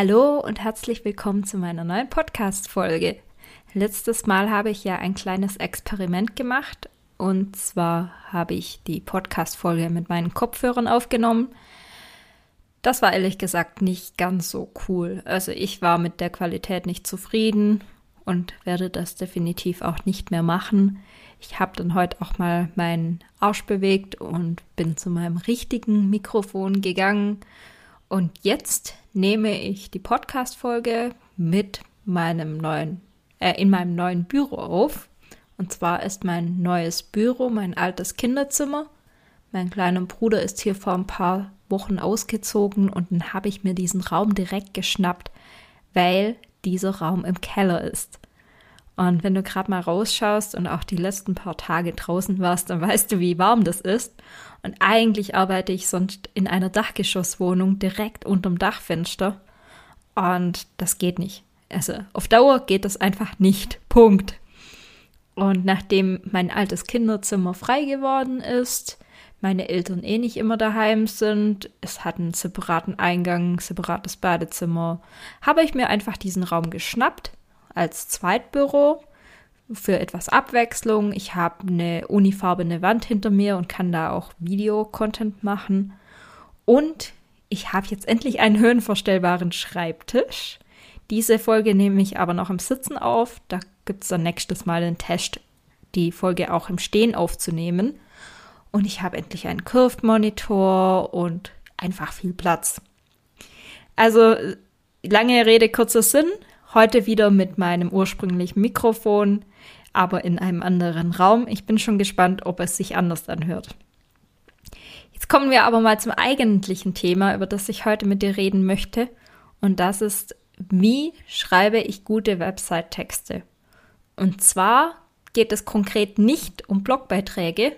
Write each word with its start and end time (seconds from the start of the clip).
Hallo 0.00 0.38
und 0.38 0.62
herzlich 0.62 1.04
willkommen 1.04 1.42
zu 1.42 1.58
meiner 1.58 1.82
neuen 1.82 2.08
Podcast-Folge. 2.08 3.16
Letztes 3.74 4.26
Mal 4.26 4.48
habe 4.48 4.70
ich 4.70 4.84
ja 4.84 4.94
ein 4.94 5.14
kleines 5.14 5.56
Experiment 5.56 6.36
gemacht 6.36 6.88
und 7.16 7.56
zwar 7.56 8.12
habe 8.30 8.54
ich 8.54 8.80
die 8.86 9.00
Podcast-Folge 9.00 9.90
mit 9.90 10.08
meinen 10.08 10.32
Kopfhörern 10.32 10.86
aufgenommen. 10.86 11.48
Das 12.80 13.02
war 13.02 13.12
ehrlich 13.12 13.38
gesagt 13.38 13.82
nicht 13.82 14.16
ganz 14.16 14.50
so 14.50 14.70
cool. 14.86 15.20
Also 15.24 15.50
ich 15.50 15.82
war 15.82 15.98
mit 15.98 16.20
der 16.20 16.30
Qualität 16.30 16.86
nicht 16.86 17.04
zufrieden 17.04 17.82
und 18.24 18.54
werde 18.62 18.90
das 18.90 19.16
definitiv 19.16 19.82
auch 19.82 20.04
nicht 20.04 20.30
mehr 20.30 20.44
machen. 20.44 21.00
Ich 21.40 21.58
habe 21.58 21.72
dann 21.74 21.94
heute 21.94 22.22
auch 22.22 22.38
mal 22.38 22.68
meinen 22.76 23.18
Arsch 23.40 23.64
bewegt 23.64 24.14
und 24.14 24.62
bin 24.76 24.96
zu 24.96 25.10
meinem 25.10 25.38
richtigen 25.38 26.08
Mikrofon 26.08 26.82
gegangen 26.82 27.40
und 28.08 28.32
jetzt 28.42 28.94
nehme 29.12 29.60
ich 29.60 29.90
die 29.90 29.98
Podcast-Folge 29.98 31.14
mit 31.36 31.80
meinem 32.04 32.56
neuen, 32.56 33.00
äh, 33.38 33.60
in 33.60 33.70
meinem 33.70 33.94
neuen 33.94 34.24
Büro 34.24 34.56
auf. 34.56 35.08
Und 35.56 35.72
zwar 35.72 36.02
ist 36.02 36.24
mein 36.24 36.62
neues 36.62 37.02
Büro 37.02 37.50
mein 37.50 37.76
altes 37.76 38.16
Kinderzimmer. 38.16 38.86
Mein 39.52 39.70
kleiner 39.70 40.00
Bruder 40.02 40.42
ist 40.42 40.60
hier 40.60 40.74
vor 40.74 40.94
ein 40.94 41.06
paar 41.06 41.52
Wochen 41.68 41.98
ausgezogen 41.98 42.88
und 42.88 43.10
dann 43.10 43.32
habe 43.32 43.48
ich 43.48 43.64
mir 43.64 43.74
diesen 43.74 44.00
Raum 44.00 44.34
direkt 44.34 44.72
geschnappt, 44.72 45.30
weil 45.92 46.36
dieser 46.64 46.96
Raum 46.96 47.24
im 47.24 47.40
Keller 47.40 47.82
ist. 47.82 48.20
Und 48.98 49.22
wenn 49.22 49.34
du 49.34 49.44
gerade 49.44 49.70
mal 49.70 49.78
rausschaust 49.78 50.56
und 50.56 50.66
auch 50.66 50.82
die 50.82 50.96
letzten 50.96 51.36
paar 51.36 51.56
Tage 51.56 51.92
draußen 51.92 52.40
warst, 52.40 52.68
dann 52.68 52.80
weißt 52.80 53.12
du, 53.12 53.20
wie 53.20 53.38
warm 53.38 53.62
das 53.62 53.80
ist. 53.80 54.12
Und 54.64 54.74
eigentlich 54.80 55.36
arbeite 55.36 55.70
ich 55.70 55.86
sonst 55.86 56.28
in 56.34 56.48
einer 56.48 56.68
Dachgeschosswohnung 56.68 57.78
direkt 57.78 58.26
unterm 58.26 58.58
Dachfenster. 58.58 59.40
Und 60.16 60.66
das 60.78 60.98
geht 60.98 61.20
nicht. 61.20 61.44
Also 61.68 61.92
auf 62.12 62.26
Dauer 62.26 62.66
geht 62.66 62.84
das 62.84 62.96
einfach 62.96 63.38
nicht. 63.38 63.78
Punkt. 63.88 64.34
Und 65.36 65.64
nachdem 65.64 66.20
mein 66.32 66.50
altes 66.50 66.82
Kinderzimmer 66.82 67.54
frei 67.54 67.84
geworden 67.84 68.40
ist, 68.40 68.98
meine 69.40 69.68
Eltern 69.68 70.02
eh 70.02 70.18
nicht 70.18 70.36
immer 70.36 70.56
daheim 70.56 71.06
sind, 71.06 71.70
es 71.80 72.04
hat 72.04 72.18
einen 72.18 72.34
separaten 72.34 72.98
Eingang, 72.98 73.60
separates 73.60 74.16
Badezimmer, 74.16 75.00
habe 75.40 75.62
ich 75.62 75.74
mir 75.74 75.86
einfach 75.86 76.16
diesen 76.16 76.42
Raum 76.42 76.70
geschnappt 76.70 77.37
als 77.78 78.08
Zweitbüro 78.08 79.02
für 79.72 79.98
etwas 79.98 80.28
Abwechslung. 80.28 81.12
Ich 81.12 81.34
habe 81.34 81.66
eine 81.66 82.08
unifarbene 82.08 82.82
Wand 82.82 83.04
hinter 83.04 83.30
mir 83.30 83.56
und 83.56 83.68
kann 83.68 83.92
da 83.92 84.10
auch 84.10 84.32
Video-Content 84.38 85.44
machen. 85.44 85.92
Und 86.64 87.12
ich 87.48 87.72
habe 87.72 87.86
jetzt 87.88 88.08
endlich 88.08 88.40
einen 88.40 88.58
höhenverstellbaren 88.58 89.52
Schreibtisch. 89.52 90.58
Diese 91.10 91.38
Folge 91.38 91.74
nehme 91.74 92.02
ich 92.02 92.18
aber 92.18 92.34
noch 92.34 92.50
im 92.50 92.58
Sitzen 92.58 92.98
auf. 92.98 93.40
Da 93.48 93.60
gibt 93.86 94.02
es 94.02 94.08
dann 94.08 94.22
nächstes 94.22 94.66
Mal 94.66 94.82
den 94.82 94.98
Test, 94.98 95.40
die 95.94 96.12
Folge 96.12 96.52
auch 96.52 96.68
im 96.68 96.78
Stehen 96.78 97.14
aufzunehmen. 97.14 97.98
Und 98.70 98.86
ich 98.86 99.00
habe 99.00 99.16
endlich 99.16 99.46
einen 99.46 99.64
Curved-Monitor 99.64 101.14
und 101.14 101.52
einfach 101.78 102.12
viel 102.12 102.34
Platz. 102.34 102.82
Also 103.96 104.36
lange 105.02 105.46
Rede, 105.46 105.70
kurzer 105.70 106.02
Sinn. 106.02 106.26
Heute 106.74 107.06
wieder 107.06 107.30
mit 107.30 107.56
meinem 107.56 107.88
ursprünglichen 107.88 108.60
Mikrofon, 108.60 109.44
aber 109.94 110.24
in 110.24 110.38
einem 110.38 110.62
anderen 110.62 111.12
Raum. 111.12 111.46
Ich 111.48 111.64
bin 111.64 111.78
schon 111.78 111.96
gespannt, 111.98 112.44
ob 112.44 112.60
es 112.60 112.76
sich 112.76 112.94
anders 112.96 113.28
anhört. 113.28 113.74
Jetzt 115.12 115.28
kommen 115.28 115.50
wir 115.50 115.64
aber 115.64 115.80
mal 115.80 115.98
zum 115.98 116.12
eigentlichen 116.12 116.92
Thema, 116.92 117.34
über 117.34 117.46
das 117.46 117.70
ich 117.70 117.86
heute 117.86 118.06
mit 118.06 118.20
dir 118.22 118.36
reden 118.36 118.66
möchte. 118.66 119.08
Und 119.62 119.80
das 119.80 120.02
ist, 120.02 120.36
wie 120.58 121.14
schreibe 121.26 121.78
ich 121.78 122.04
gute 122.04 122.38
Website-Texte? 122.38 123.42
Und 124.16 124.42
zwar 124.42 124.94
geht 125.32 125.52
es 125.52 125.64
konkret 125.64 126.18
nicht 126.18 126.68
um 126.68 126.82
Blogbeiträge, 126.82 127.72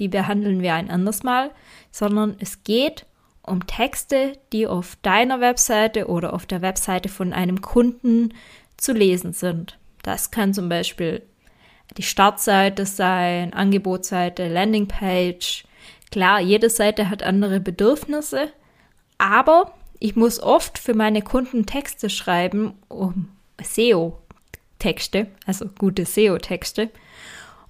die 0.00 0.08
behandeln 0.08 0.60
wir 0.60 0.74
ein 0.74 0.90
anderes 0.90 1.22
Mal, 1.22 1.50
sondern 1.90 2.36
es 2.40 2.62
geht 2.62 3.06
um 3.46 3.66
Texte, 3.66 4.38
die 4.52 4.66
auf 4.66 4.96
deiner 5.02 5.40
Webseite 5.40 6.06
oder 6.08 6.32
auf 6.32 6.46
der 6.46 6.62
Webseite 6.62 7.08
von 7.08 7.32
einem 7.32 7.60
Kunden 7.60 8.34
zu 8.76 8.92
lesen 8.92 9.32
sind. 9.32 9.78
Das 10.02 10.30
kann 10.30 10.54
zum 10.54 10.68
Beispiel 10.68 11.22
die 11.96 12.02
Startseite 12.02 12.86
sein, 12.86 13.52
Angebotsseite, 13.52 14.48
Landingpage. 14.48 15.64
Klar, 16.10 16.40
jede 16.40 16.70
Seite 16.70 17.10
hat 17.10 17.22
andere 17.22 17.60
Bedürfnisse, 17.60 18.52
aber 19.18 19.74
ich 20.00 20.16
muss 20.16 20.40
oft 20.40 20.78
für 20.78 20.94
meine 20.94 21.22
Kunden 21.22 21.66
Texte 21.66 22.10
schreiben, 22.10 22.74
um 22.88 23.28
SEO-Texte, 23.62 25.28
also 25.46 25.66
gute 25.78 26.04
SEO-Texte. 26.04 26.90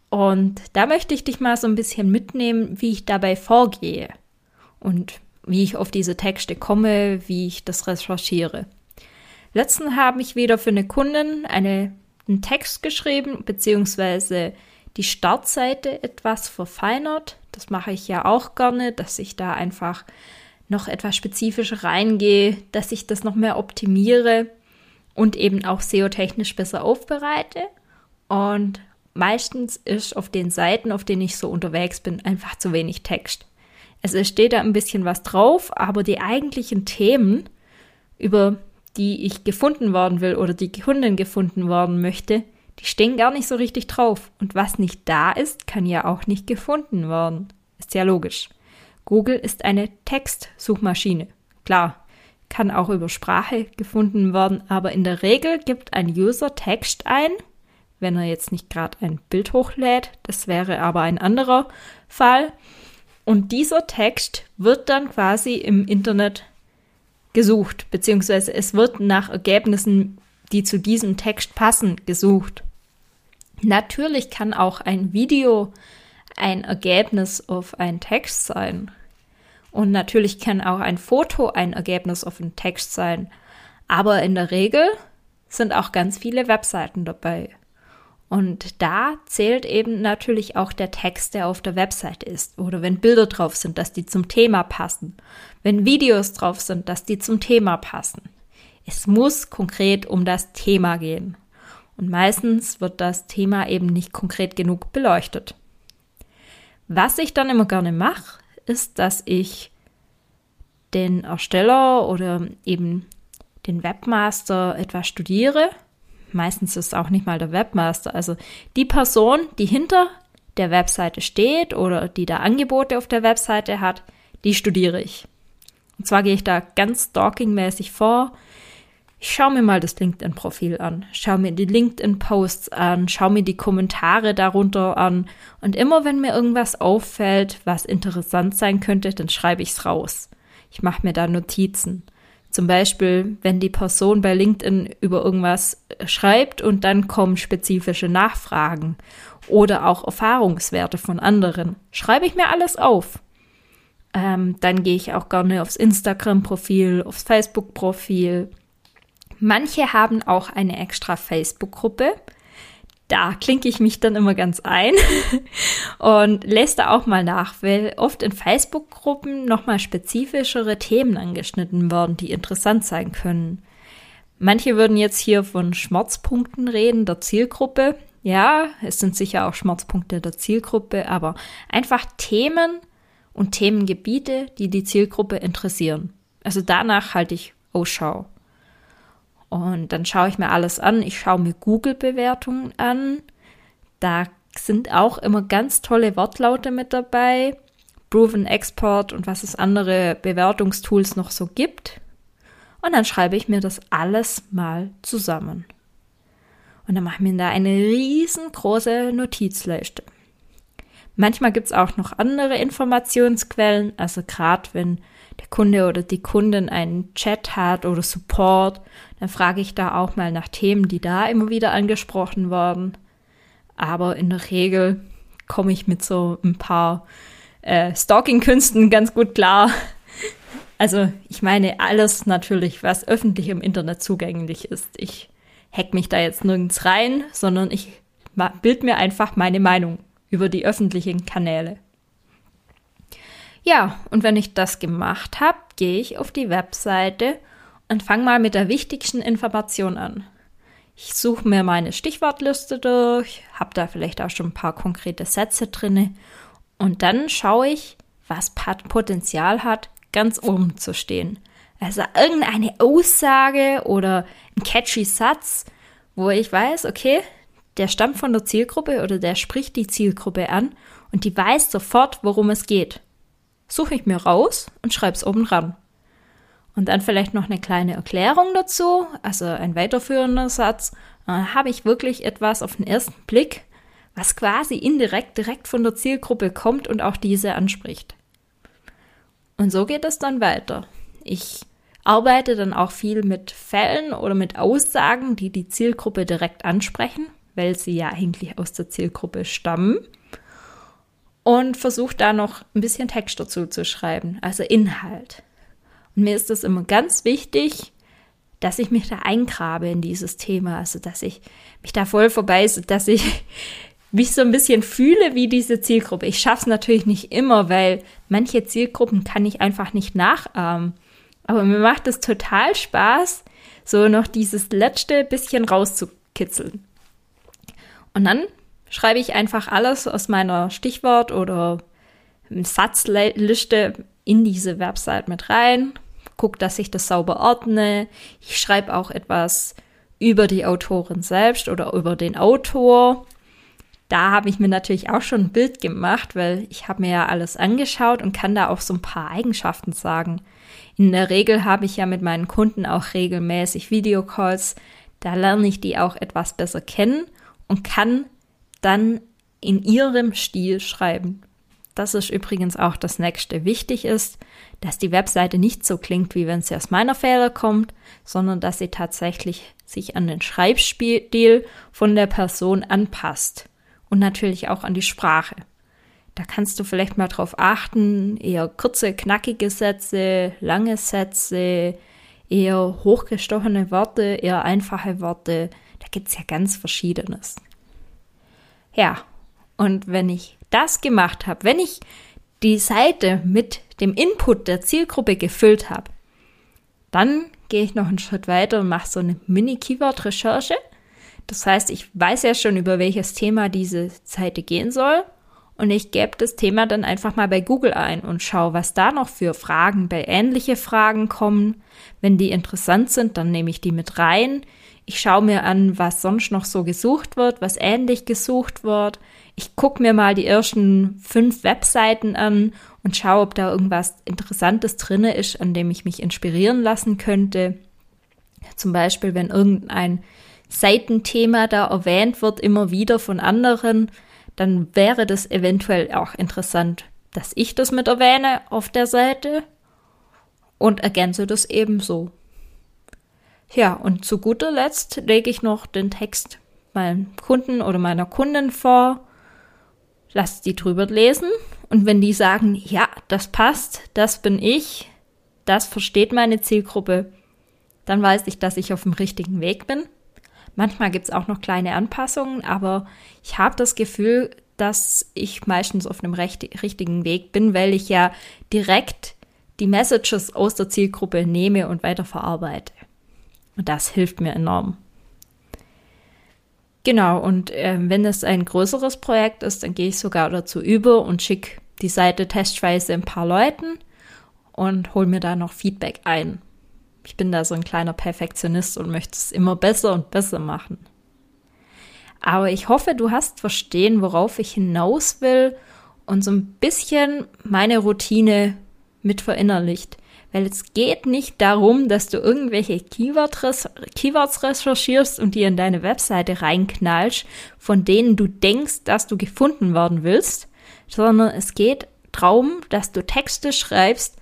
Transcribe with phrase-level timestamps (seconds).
[0.08, 4.08] Und da möchte ich dich mal so ein bisschen mitnehmen, wie ich dabei vorgehe.
[4.78, 8.66] Und wie ich auf diese Texte komme, wie ich das recherchiere.
[9.52, 11.92] Letzten habe ich wieder für eine Kundin eine,
[12.28, 14.52] einen Text geschrieben, beziehungsweise
[14.96, 17.36] die Startseite etwas verfeinert.
[17.52, 20.04] Das mache ich ja auch gerne, dass ich da einfach
[20.68, 24.46] noch etwas spezifischer reingehe, dass ich das noch mehr optimiere
[25.14, 27.60] und eben auch SEO-technisch besser aufbereite.
[28.28, 28.80] Und
[29.12, 33.46] meistens ist auf den Seiten, auf denen ich so unterwegs bin, einfach zu wenig Text.
[34.04, 37.48] Es steht da ein bisschen was drauf, aber die eigentlichen Themen,
[38.18, 38.56] über
[38.98, 42.42] die ich gefunden worden will oder die Kundin gefunden worden möchte,
[42.80, 44.30] die stehen gar nicht so richtig drauf.
[44.38, 47.48] Und was nicht da ist, kann ja auch nicht gefunden werden.
[47.78, 48.50] Ist ja logisch.
[49.06, 51.28] Google ist eine Textsuchmaschine.
[51.64, 52.04] Klar,
[52.50, 57.30] kann auch über Sprache gefunden werden, aber in der Regel gibt ein User Text ein,
[58.00, 61.68] wenn er jetzt nicht gerade ein Bild hochlädt, das wäre aber ein anderer
[62.06, 62.52] Fall,
[63.24, 66.44] und dieser Text wird dann quasi im Internet
[67.32, 70.18] gesucht, beziehungsweise es wird nach Ergebnissen,
[70.52, 72.62] die zu diesem Text passen, gesucht.
[73.62, 75.72] Natürlich kann auch ein Video
[76.36, 78.90] ein Ergebnis auf einen Text sein.
[79.70, 83.30] Und natürlich kann auch ein Foto ein Ergebnis auf einen Text sein.
[83.88, 84.86] Aber in der Regel
[85.48, 87.50] sind auch ganz viele Webseiten dabei.
[88.28, 92.58] Und da zählt eben natürlich auch der Text, der auf der Website ist.
[92.58, 95.16] Oder wenn Bilder drauf sind, dass die zum Thema passen.
[95.62, 98.22] Wenn Videos drauf sind, dass die zum Thema passen.
[98.86, 101.36] Es muss konkret um das Thema gehen.
[101.96, 105.54] Und meistens wird das Thema eben nicht konkret genug beleuchtet.
[106.88, 109.70] Was ich dann immer gerne mache, ist, dass ich
[110.92, 113.06] den Ersteller oder eben
[113.66, 115.70] den Webmaster etwas studiere,
[116.34, 118.36] meistens ist auch nicht mal der Webmaster, also
[118.76, 120.08] die Person, die hinter
[120.56, 124.02] der Webseite steht oder die da Angebote auf der Webseite hat,
[124.44, 125.26] die studiere ich.
[125.98, 128.32] Und zwar gehe ich da ganz stalkingmäßig vor.
[129.18, 133.56] Ich schaue mir mal das LinkedIn-Profil an, schaue mir die LinkedIn-Posts an, schaue mir die
[133.56, 135.26] Kommentare darunter an
[135.62, 140.28] und immer wenn mir irgendwas auffällt, was interessant sein könnte, dann schreibe ich es raus.
[140.70, 142.02] Ich mache mir da Notizen.
[142.54, 148.96] Zum Beispiel, wenn die Person bei LinkedIn über irgendwas schreibt und dann kommen spezifische Nachfragen
[149.48, 153.18] oder auch Erfahrungswerte von anderen, schreibe ich mir alles auf.
[154.14, 158.52] Ähm, dann gehe ich auch gerne aufs Instagram-Profil, aufs Facebook-Profil.
[159.40, 162.14] Manche haben auch eine extra Facebook-Gruppe
[163.08, 164.94] da klinke ich mich dann immer ganz ein
[165.98, 172.16] und lese da auch mal nach, weil oft in Facebook-Gruppen nochmal spezifischere Themen angeschnitten werden,
[172.16, 173.62] die interessant sein können.
[174.38, 177.96] Manche würden jetzt hier von Schmerzpunkten reden, der Zielgruppe.
[178.22, 181.34] Ja, es sind sicher auch Schmerzpunkte der Zielgruppe, aber
[181.68, 182.80] einfach Themen
[183.32, 186.14] und Themengebiete, die die Zielgruppe interessieren.
[186.42, 188.26] Also danach halte ich Ausschau.
[189.54, 191.00] Und dann schaue ich mir alles an.
[191.00, 193.22] Ich schaue mir Google-Bewertungen an.
[194.00, 194.24] Da
[194.58, 197.56] sind auch immer ganz tolle Wortlaute mit dabei.
[198.10, 202.00] Proven Export und was es andere Bewertungstools noch so gibt.
[202.82, 205.66] Und dann schreibe ich mir das alles mal zusammen.
[206.88, 210.02] Und dann mache ich mir da eine riesengroße Notizliste.
[211.14, 214.98] Manchmal gibt es auch noch andere Informationsquellen, also gerade wenn
[215.40, 218.80] der Kunde oder die Kundin einen Chat hat oder Support,
[219.20, 222.96] dann frage ich da auch mal nach Themen, die da immer wieder angesprochen werden.
[223.76, 225.00] Aber in der Regel
[225.46, 227.06] komme ich mit so ein paar
[227.62, 229.70] äh, Stalking-Künsten ganz gut klar.
[230.76, 234.88] Also ich meine alles natürlich, was öffentlich im Internet zugänglich ist.
[234.96, 235.30] Ich
[235.70, 238.02] hack mich da jetzt nirgends rein, sondern ich
[238.60, 239.98] bild mir einfach meine Meinung
[240.30, 241.78] über die öffentlichen Kanäle.
[243.64, 247.38] Ja, und wenn ich das gemacht habe, gehe ich auf die Webseite
[247.88, 250.24] und fange mal mit der wichtigsten Information an.
[250.94, 255.66] Ich suche mir meine Stichwortliste durch, habe da vielleicht auch schon ein paar konkrete Sätze
[255.66, 256.14] drinne
[256.78, 257.96] und dann schaue ich,
[258.28, 261.38] was Potenzial hat, ganz oben zu stehen.
[261.80, 264.26] Also irgendeine Aussage oder
[264.56, 265.64] ein catchy Satz,
[266.14, 267.20] wo ich weiß, okay,
[267.76, 270.76] der stammt von der Zielgruppe oder der spricht die Zielgruppe an
[271.12, 273.00] und die weiß sofort, worum es geht.
[273.74, 275.74] Suche ich mir raus und schreibe es oben ran.
[276.76, 280.92] Und dann vielleicht noch eine kleine Erklärung dazu, also ein weiterführender Satz.
[281.26, 283.62] Dann habe ich wirklich etwas auf den ersten Blick,
[284.14, 288.14] was quasi indirekt direkt von der Zielgruppe kommt und auch diese anspricht.
[289.56, 290.86] Und so geht es dann weiter.
[291.24, 291.62] Ich
[292.04, 297.26] arbeite dann auch viel mit Fällen oder mit Aussagen, die die Zielgruppe direkt ansprechen,
[297.56, 299.98] weil sie ja eigentlich aus der Zielgruppe stammen.
[301.44, 305.42] Und versuche da noch ein bisschen Text dazu zu schreiben, also Inhalt.
[306.16, 307.92] Und mir ist es immer ganz wichtig,
[308.60, 311.42] dass ich mich da eingrabe in dieses Thema, also dass ich
[311.82, 313.44] mich da voll vorbeiße, dass ich
[314.10, 316.26] mich so ein bisschen fühle wie diese Zielgruppe.
[316.26, 320.94] Ich schaffe es natürlich nicht immer, weil manche Zielgruppen kann ich einfach nicht nachahmen.
[321.46, 323.44] Aber mir macht es total Spaß,
[323.84, 326.84] so noch dieses letzte bisschen rauszukitzeln.
[328.14, 328.44] Und dann
[328.94, 331.78] schreibe ich einfach alles aus meiner Stichwort- oder
[332.48, 335.94] Satzliste in diese Website mit rein,
[336.36, 338.06] gucke, dass ich das sauber ordne.
[338.40, 339.74] Ich schreibe auch etwas
[340.20, 343.26] über die Autorin selbst oder über den Autor.
[344.08, 347.26] Da habe ich mir natürlich auch schon ein Bild gemacht, weil ich habe mir ja
[347.26, 350.40] alles angeschaut und kann da auch so ein paar Eigenschaften sagen.
[350.96, 354.76] In der Regel habe ich ja mit meinen Kunden auch regelmäßig Videocalls.
[355.18, 357.26] Da lerne ich die auch etwas besser kennen
[357.66, 358.26] und kann
[358.84, 359.20] dann
[359.60, 361.42] in ihrem Stil schreiben.
[361.94, 363.64] Das ist übrigens auch das nächste.
[363.64, 364.38] Wichtig ist,
[364.80, 368.78] dass die Webseite nicht so klingt, wie wenn sie aus meiner Fehler kommt, sondern dass
[368.78, 373.68] sie tatsächlich sich an den Schreibstil von der Person anpasst
[374.10, 375.54] und natürlich auch an die Sprache.
[376.34, 381.96] Da kannst du vielleicht mal drauf achten, eher kurze, knackige Sätze, lange Sätze,
[382.48, 385.70] eher hochgestochene Worte, eher einfache Worte.
[386.00, 387.54] Da gibt es ja ganz Verschiedenes.
[388.94, 389.18] Ja,
[389.76, 392.00] und wenn ich das gemacht habe, wenn ich
[392.62, 396.10] die Seite mit dem Input der Zielgruppe gefüllt habe,
[397.10, 400.74] dann gehe ich noch einen Schritt weiter und mache so eine Mini-Keyword-Recherche.
[401.46, 405.24] Das heißt, ich weiß ja schon, über welches Thema diese Seite gehen soll
[405.76, 409.10] und ich gebe das Thema dann einfach mal bei Google ein und schaue, was da
[409.10, 411.82] noch für Fragen bei ähnliche Fragen kommen.
[412.20, 414.62] Wenn die interessant sind, dann nehme ich die mit rein.
[415.06, 419.18] Ich schaue mir an, was sonst noch so gesucht wird, was ähnlich gesucht wird.
[419.54, 424.96] Ich gucke mir mal die ersten fünf Webseiten an und schaue, ob da irgendwas Interessantes
[424.96, 427.78] drinne ist, an dem ich mich inspirieren lassen könnte.
[428.76, 430.24] Zum Beispiel, wenn irgendein
[430.70, 434.10] Seitenthema da erwähnt wird, immer wieder von anderen,
[434.56, 439.64] dann wäre das eventuell auch interessant, dass ich das mit erwähne auf der Seite
[440.78, 442.30] und ergänze das ebenso.
[443.72, 446.58] Ja, und zu guter Letzt lege ich noch den Text
[446.92, 449.20] meinem Kunden oder meiner Kundin vor,
[450.32, 451.48] lasse die drüber lesen
[451.88, 455.10] und wenn die sagen, ja, das passt, das bin ich,
[455.64, 457.32] das versteht meine Zielgruppe,
[458.04, 460.04] dann weiß ich, dass ich auf dem richtigen Weg bin.
[460.76, 463.06] Manchmal gibt es auch noch kleine Anpassungen, aber
[463.42, 468.08] ich habe das Gefühl, dass ich meistens auf einem recht, richtigen Weg bin, weil ich
[468.08, 468.32] ja
[468.72, 469.36] direkt
[469.80, 472.92] die Messages aus der Zielgruppe nehme und weiterverarbeite.
[473.76, 474.96] Und das hilft mir enorm.
[477.04, 481.22] Genau, und äh, wenn es ein größeres Projekt ist, dann gehe ich sogar dazu über
[481.22, 483.98] und schicke die Seite testweise ein paar Leuten
[484.72, 486.62] und hole mir da noch Feedback ein.
[487.26, 490.98] Ich bin da so ein kleiner Perfektionist und möchte es immer besser und besser machen.
[492.40, 495.76] Aber ich hoffe, du hast verstehen, worauf ich hinaus will
[496.26, 498.76] und so ein bisschen meine Routine
[499.22, 500.18] mit verinnerlicht.
[500.54, 506.62] Weil es geht nicht darum, dass du irgendwelche Keywords, recherchierst und die in deine Webseite
[506.62, 507.44] reinknallst,
[507.76, 510.68] von denen du denkst, dass du gefunden werden willst,
[511.08, 514.36] sondern es geht darum, dass du Texte schreibst,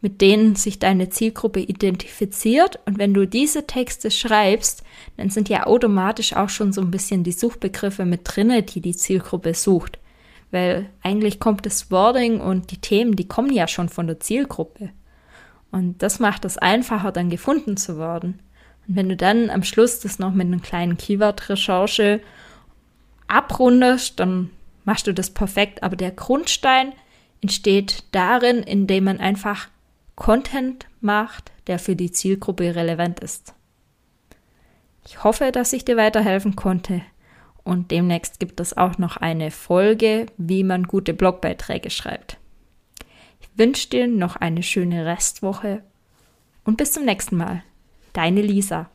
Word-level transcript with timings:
mit 0.00 0.22
denen 0.22 0.56
sich 0.56 0.78
deine 0.78 1.10
Zielgruppe 1.10 1.60
identifiziert. 1.60 2.78
Und 2.86 2.96
wenn 2.96 3.12
du 3.12 3.26
diese 3.26 3.66
Texte 3.66 4.10
schreibst, 4.10 4.82
dann 5.18 5.28
sind 5.28 5.50
ja 5.50 5.66
automatisch 5.66 6.32
auch 6.32 6.48
schon 6.48 6.72
so 6.72 6.80
ein 6.80 6.90
bisschen 6.90 7.22
die 7.22 7.32
Suchbegriffe 7.32 8.06
mit 8.06 8.22
drinne, 8.24 8.62
die 8.62 8.80
die 8.80 8.96
Zielgruppe 8.96 9.52
sucht. 9.52 9.98
Weil 10.52 10.88
eigentlich 11.02 11.38
kommt 11.38 11.66
das 11.66 11.90
Wording 11.90 12.40
und 12.40 12.70
die 12.70 12.80
Themen, 12.80 13.14
die 13.14 13.28
kommen 13.28 13.52
ja 13.52 13.68
schon 13.68 13.90
von 13.90 14.06
der 14.06 14.20
Zielgruppe. 14.20 14.88
Und 15.70 16.02
das 16.02 16.18
macht 16.18 16.44
es 16.44 16.58
einfacher, 16.58 17.12
dann 17.12 17.30
gefunden 17.30 17.76
zu 17.76 17.98
werden. 17.98 18.40
Und 18.86 18.96
wenn 18.96 19.08
du 19.08 19.16
dann 19.16 19.50
am 19.50 19.62
Schluss 19.62 20.00
das 20.00 20.18
noch 20.18 20.32
mit 20.32 20.46
einer 20.46 20.60
kleinen 20.60 20.96
Keyword-Recherche 20.96 22.20
abrundest, 23.28 24.18
dann 24.18 24.50
machst 24.84 25.06
du 25.06 25.14
das 25.14 25.30
perfekt. 25.30 25.82
Aber 25.82 25.96
der 25.96 26.10
Grundstein 26.10 26.92
entsteht 27.40 28.04
darin, 28.12 28.62
indem 28.62 29.04
man 29.04 29.20
einfach 29.20 29.68
Content 30.16 30.86
macht, 31.00 31.52
der 31.66 31.78
für 31.78 31.96
die 31.96 32.10
Zielgruppe 32.10 32.74
relevant 32.74 33.20
ist. 33.20 33.54
Ich 35.06 35.24
hoffe, 35.24 35.50
dass 35.52 35.72
ich 35.72 35.84
dir 35.84 35.96
weiterhelfen 35.96 36.56
konnte 36.56 37.02
und 37.64 37.92
demnächst 37.92 38.40
gibt 38.40 38.58
es 38.58 38.76
auch 38.76 38.98
noch 38.98 39.16
eine 39.16 39.50
Folge, 39.50 40.26
wie 40.36 40.64
man 40.64 40.84
gute 40.84 41.14
Blogbeiträge 41.14 41.90
schreibt. 41.90 42.39
Ich 43.40 43.48
wünsche 43.56 43.88
dir 43.88 44.06
noch 44.06 44.36
eine 44.36 44.62
schöne 44.62 45.06
Restwoche 45.06 45.82
und 46.64 46.76
bis 46.76 46.92
zum 46.92 47.04
nächsten 47.04 47.36
Mal. 47.36 47.62
Deine 48.12 48.42
Lisa. 48.42 48.90